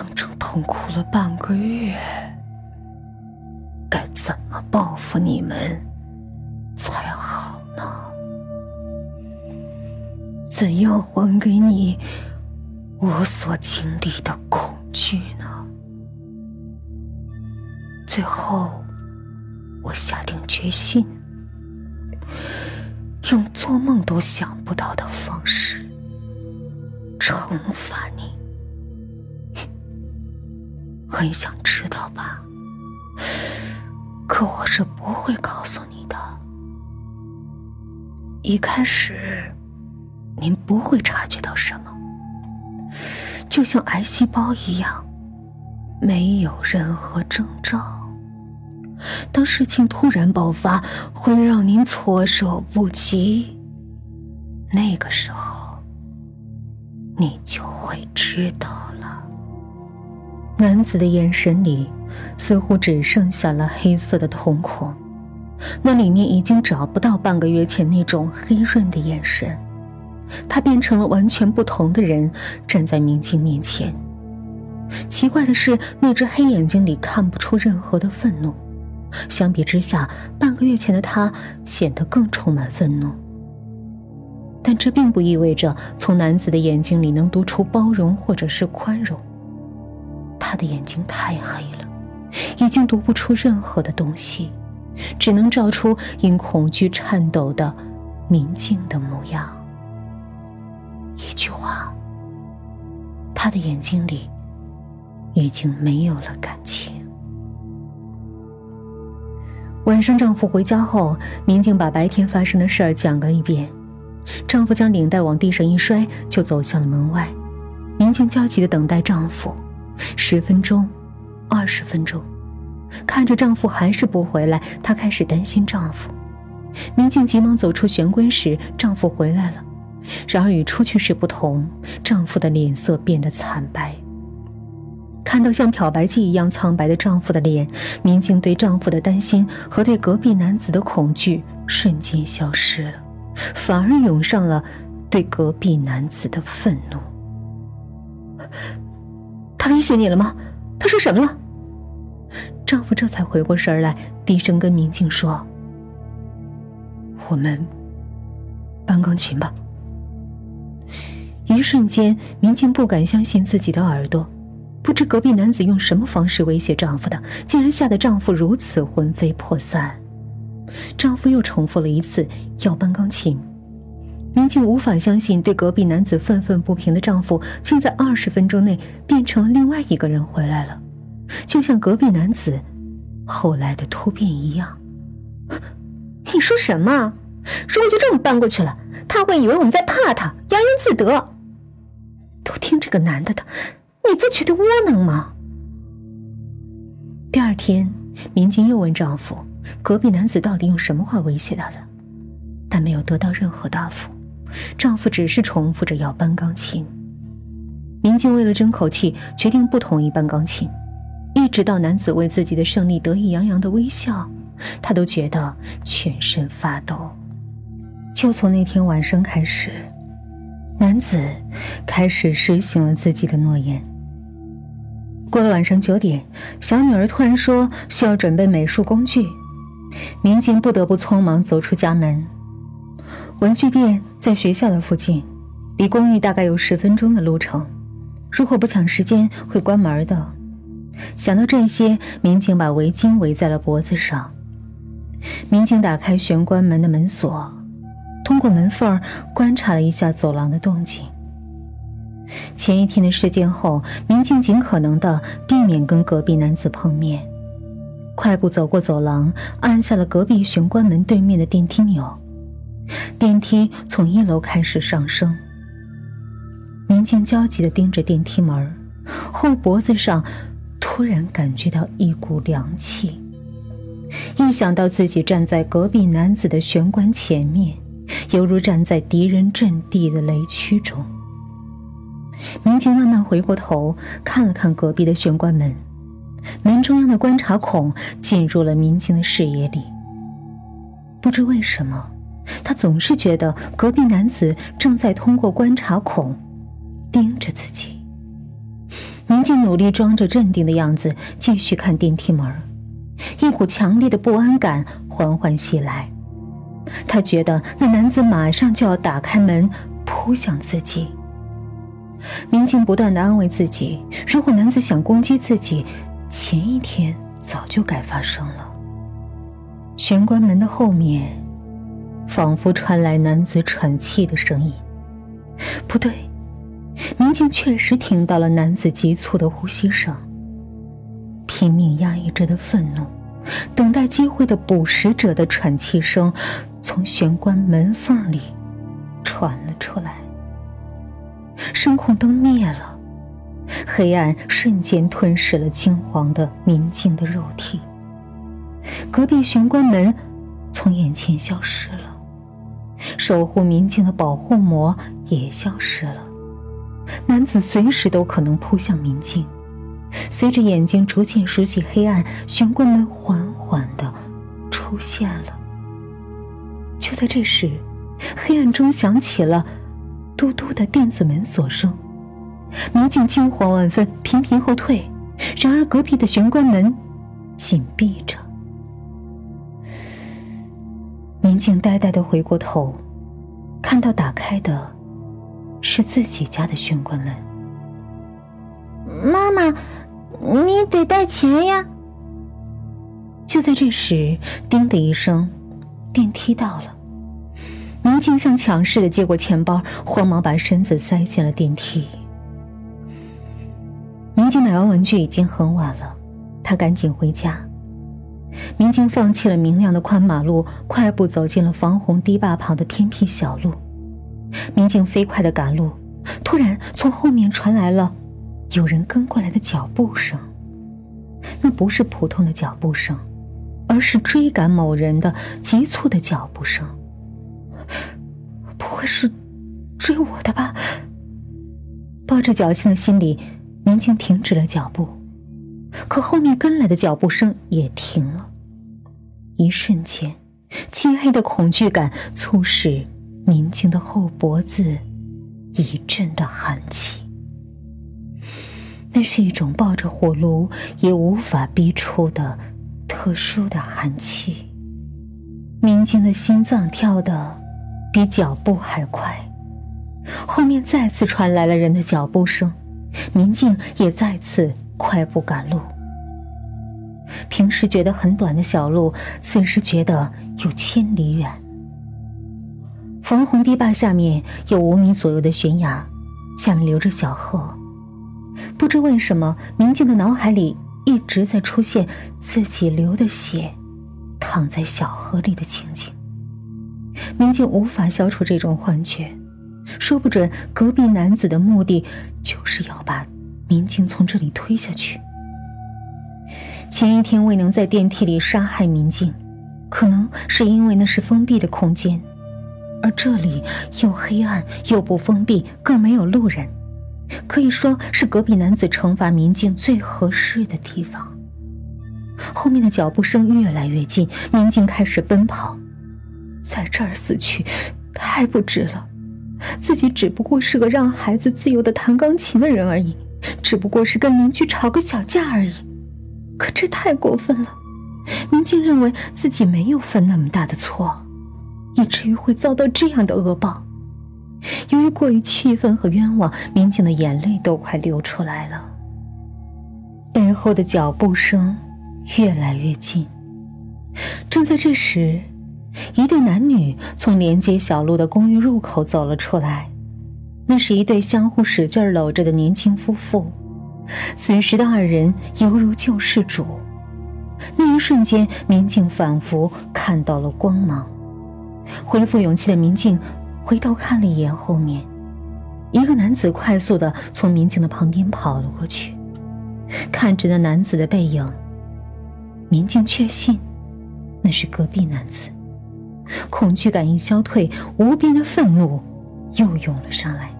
[0.00, 1.94] 整整痛苦了半个月，
[3.90, 5.78] 该怎么报复你们
[6.74, 7.82] 才好呢？
[10.48, 11.98] 怎样还给你
[12.98, 15.66] 我所经历的恐惧呢？
[18.06, 18.82] 最后，
[19.82, 21.06] 我下定决心，
[23.30, 25.86] 用做梦都想不到的方式
[27.18, 28.39] 惩罚你。
[31.10, 32.40] 很想知道吧？
[34.28, 36.16] 可我是不会告诉你的。
[38.42, 39.52] 一开始，
[40.36, 41.92] 您不会察觉到什么，
[43.48, 45.04] 就像癌细胞一样，
[46.00, 47.98] 没有任何征兆。
[49.32, 53.58] 当事情突然爆发，会让您措手不及。
[54.72, 55.76] 那个时候，
[57.16, 58.89] 你就会知道。
[60.60, 61.86] 男子的眼神里，
[62.36, 64.92] 似乎只剩下了黑色的瞳孔，
[65.80, 69.56] 那里面已经找不到半个月前那种黑润的眼神。
[70.46, 72.30] 他变成了完全不同的人，
[72.68, 73.94] 站在明镜面前。
[75.08, 78.52] 奇怪的是，那只黑眼睛里看不出任何的愤怒。
[79.30, 80.08] 相比之下，
[80.38, 81.32] 半个月前的他
[81.64, 83.10] 显得更充满愤怒。
[84.62, 89.18] 但这并不意味着从男子的眼睛里能读出包容或者是宽容。
[90.60, 91.88] 的眼睛太黑了，
[92.58, 94.52] 已经读不出任何的东西，
[95.18, 97.74] 只能照出因恐惧颤抖的
[98.28, 99.48] 明镜的模样。
[101.16, 101.92] 一句话，
[103.34, 104.28] 他的眼睛里
[105.32, 106.92] 已经没有了感情。
[109.84, 113.66] 晚上，丈夫回家后，民警把白天发生的事儿讲了一遍。
[114.46, 117.26] 丈夫将领带往地上一摔，就走向了门外。
[117.98, 119.54] 民警焦急的等待丈夫。
[120.16, 120.88] 十分钟，
[121.48, 122.22] 二十分钟，
[123.06, 126.10] 看着丈夫还是不回来，她开始担心丈夫。
[126.96, 129.64] 民警急忙走出玄关时，丈夫回来了。
[130.26, 131.68] 然而与出去时不同，
[132.02, 133.94] 丈夫的脸色变得惨白。
[135.22, 137.68] 看到像漂白剂一样苍白的丈夫的脸，
[138.02, 142.92] 民警对丈夫的担心和对隔壁男子的恐惧瞬间消失了，
[143.54, 144.64] 反而涌上了
[145.08, 146.98] 对隔壁男子的愤怒。
[149.60, 150.34] 他威胁你了吗？
[150.78, 151.36] 他说什么了？
[152.64, 153.94] 丈夫这才回过神来，
[154.24, 155.46] 低声跟民警说
[157.28, 157.62] ：“我们
[158.86, 159.52] 搬钢琴吧。”
[161.44, 164.26] 一瞬间，民警不敢相信自己的耳朵，
[164.82, 169.94] 不知隔壁男子用什么方式威胁丈夫的，竟然吓得丈夫如此魂飞魄散。
[170.96, 172.26] 丈夫又重复了一次
[172.60, 173.38] 要搬钢琴。
[174.32, 180.80] 民警无法相信，对隔壁男子愤愤不平的丈夫，竟在二十分钟内变成了另外一个人回来了，
[181.46, 182.60] 就像隔壁男子
[183.26, 184.78] 后来的突变一样。
[186.32, 187.12] 你说什么？
[187.68, 188.76] 如果就这么搬过去了，
[189.08, 191.34] 他会以为我们在怕他，洋洋自得。
[192.44, 193.42] 都听这个男的的，
[194.08, 195.32] 你不觉得窝囊吗？
[197.32, 197.92] 第二天，
[198.32, 199.36] 民警又问丈夫，
[199.82, 201.76] 隔壁男子到底用什么话威胁他的，
[202.68, 204.10] 但没有得到任何答复。
[204.76, 206.86] 丈夫只是重复着要搬钢琴。
[208.02, 210.68] 民警为了争口气，决定不同意搬钢琴。
[211.34, 214.28] 一直到男子为自己的胜利得意洋洋的微笑，
[214.82, 217.10] 她都觉得全身发抖。
[218.14, 219.70] 就从那天晚上开始，
[220.78, 221.18] 男子
[221.86, 223.80] 开始实行了自己的诺言。
[225.30, 226.24] 过了晚上九点，
[226.60, 229.24] 小女儿突然说需要准备美术工具，
[230.22, 232.26] 民警不得不匆忙走出家门。
[233.40, 235.24] 文具店在学校的附近，
[235.78, 237.66] 离公寓大概有十分钟的路程。
[238.30, 240.26] 如果不抢时间，会关门的。
[241.16, 244.30] 想到这些，民警把围巾围在了脖子上。
[245.48, 247.50] 民警打开玄关门的门锁，
[248.22, 249.00] 通过门缝
[249.34, 251.02] 观察了一下走廊的动静。
[252.54, 255.18] 前一天的事件后，民警尽可能的
[255.48, 257.26] 避免跟隔壁男子碰面，
[258.14, 262.04] 快步走过走廊，按下了隔壁玄关门对面的电梯钮。
[263.18, 265.36] 电梯从一楼开始上升，
[266.88, 268.72] 民警焦急地盯着电梯门，
[269.32, 270.24] 后脖子上
[270.80, 273.20] 突然感觉到一股凉气。
[274.36, 277.76] 一想到自己站在隔壁男子的玄关前面，
[278.32, 281.04] 犹如站在敌人阵地的雷区中，
[282.64, 285.72] 民警慢慢回过头看了看隔壁的玄关门，
[286.64, 289.82] 门中央的观察孔进入了民警的视野里。
[291.22, 292.10] 不知为什么。
[292.70, 296.36] 他总是觉得隔壁男子正在通过观察孔
[297.10, 298.00] 盯着自己。
[299.26, 302.46] 宁静努力装着镇定的样子，继续看电梯门。
[303.40, 306.08] 一股强烈的不安感缓缓袭来，
[307.08, 309.68] 他觉得那男子马上就要打开门
[310.06, 311.08] 扑向自己。
[312.50, 315.84] 民警不断的安慰自己：如果男子想攻击自己，
[316.28, 318.72] 前一天早就该发生了。
[319.96, 321.39] 玄关门的后面，
[322.30, 324.72] 仿佛传来男子喘气的声音。
[325.88, 326.12] 不对，
[327.18, 330.14] 民警确实听到了男子急促的呼吸声。
[331.48, 333.04] 拼命压抑着的愤怒，
[333.74, 336.32] 等待机会的捕食者的喘气声，
[336.80, 338.40] 从玄关门缝里
[339.24, 340.14] 传了出来。
[341.74, 342.96] 声控灯灭了，
[343.88, 347.80] 黑暗瞬间吞噬了金黄的民警的肉体。
[349.10, 350.14] 隔壁玄关门
[350.72, 352.09] 从眼前消失了，
[353.20, 354.96] 守护民警的保护膜
[355.26, 356.22] 也消失了。
[357.26, 359.44] 男子随时都可能扑向民警。
[360.30, 364.10] 随着眼睛逐渐熟悉黑暗，玄关门缓缓的
[364.70, 365.52] 出现了。
[366.98, 367.70] 就在这时，
[368.34, 369.66] 黑暗中响起了
[370.34, 371.92] 嘟嘟的电子门锁声，
[372.94, 375.04] 民警惊慌万分，频频后退。
[375.58, 376.94] 然而隔壁的玄关门
[377.54, 378.38] 紧闭着。
[381.42, 382.94] 民警呆呆的回过头，
[383.82, 384.94] 看到打开的
[385.80, 387.34] 是自己家的玄关门。
[389.32, 389.74] 妈妈。
[390.42, 391.84] 你得带钱呀！
[393.46, 394.38] 就在这时，
[394.70, 395.50] 叮的一声，
[396.14, 396.96] 电梯到了。
[398.02, 402.06] 宁静像抢似的接过钱包，慌忙把身子塞进了电梯。
[404.34, 406.16] 宁静买完玩具已经很晚了，
[406.62, 407.60] 她赶紧回家。
[408.76, 413.72] 民警放弃了明亮的宽马路，快步走进了防洪堤坝旁的偏僻小路。
[414.74, 415.90] 民警飞快的赶路，
[416.42, 418.12] 突然从后面传来了。
[418.72, 420.38] 有人跟过来的脚步声，
[421.60, 423.18] 那不是普通的脚步声，
[423.88, 426.86] 而是追赶某人的急促的脚步声。
[428.78, 429.30] 不会是
[429.98, 430.74] 追我的吧？
[432.26, 433.38] 抱着侥幸的心理，
[433.84, 435.08] 民警停止了脚步，
[436.08, 438.48] 可后面跟来的脚步声也停了。
[439.56, 440.34] 一瞬间，
[440.90, 443.04] 漆黑的恐惧感促使
[443.46, 444.98] 民警的后脖子
[445.74, 447.20] 一阵的寒气。
[449.12, 452.58] 那是一种抱着火炉也无法逼出的
[453.08, 454.70] 特殊的寒气。
[455.82, 457.60] 民警的心脏跳得
[458.12, 459.50] 比脚步还快，
[460.46, 462.72] 后面再次传来了人的脚步声，
[463.32, 465.80] 民警也再次快步赶路。
[467.48, 471.50] 平时觉得很短的小路，此时觉得有千里远。
[473.22, 476.04] 防洪堤坝下面有五米左右的悬崖，
[476.58, 477.74] 下面流着小河。
[478.76, 480.76] 不知为什么，明镜的脑海里
[481.06, 482.06] 一直在出现
[482.38, 483.72] 自己流的血，
[484.38, 486.12] 躺在小河里的情景。
[487.38, 489.34] 明镜无法消除这种幻觉，
[489.98, 492.04] 说不准隔壁男子的目的
[492.42, 493.26] 就是要把
[493.70, 495.20] 明镜从这里推下去。
[496.90, 499.32] 前一天未能在电梯里杀害明镜，
[499.88, 502.20] 可能是因为那是封闭的空间，
[503.00, 503.62] 而这里
[504.02, 506.66] 又黑暗又不封闭，更没有路人。
[507.46, 511.38] 可以说是隔壁男子惩罚民警最合适的地方。
[512.52, 515.78] 后面的脚步声越来越近，民警开始奔跑，
[516.60, 517.64] 在这儿死去
[518.12, 519.06] 太不值了。
[519.78, 523.14] 自己只不过是个让孩子自由的弹钢琴的人而已，
[523.62, 525.72] 只不过是跟邻居吵个小架而已。
[526.58, 527.74] 可这太过分了，
[528.50, 531.22] 民警认为自己没有犯那么大的错，
[531.96, 533.82] 以至于会遭到这样的恶报。
[534.90, 538.86] 由于过于气愤和冤枉，民警的眼泪都快流出来了。
[540.32, 541.76] 背后的脚步声
[542.38, 543.26] 越来越近。
[544.48, 545.40] 正在这时，
[546.14, 549.89] 一对男女从连接小路的公寓入口走了出来。
[550.70, 553.50] 那是一对相互使劲搂着的年轻夫妇。
[554.36, 556.64] 此时的二人犹如救世主。
[557.76, 561.10] 那一瞬间，民警仿佛看到了光芒。
[562.04, 563.18] 恢复勇气的民警。
[563.60, 565.02] 回头看了一眼后面，
[565.90, 569.12] 一个男子快速的从民警的旁边跑了过去，
[570.12, 571.44] 看着那男子的背影，
[572.68, 573.58] 民警确信
[574.40, 575.50] 那是隔壁男子，
[576.48, 579.02] 恐惧感一消退，无边的愤怒
[579.56, 580.50] 又涌了上来。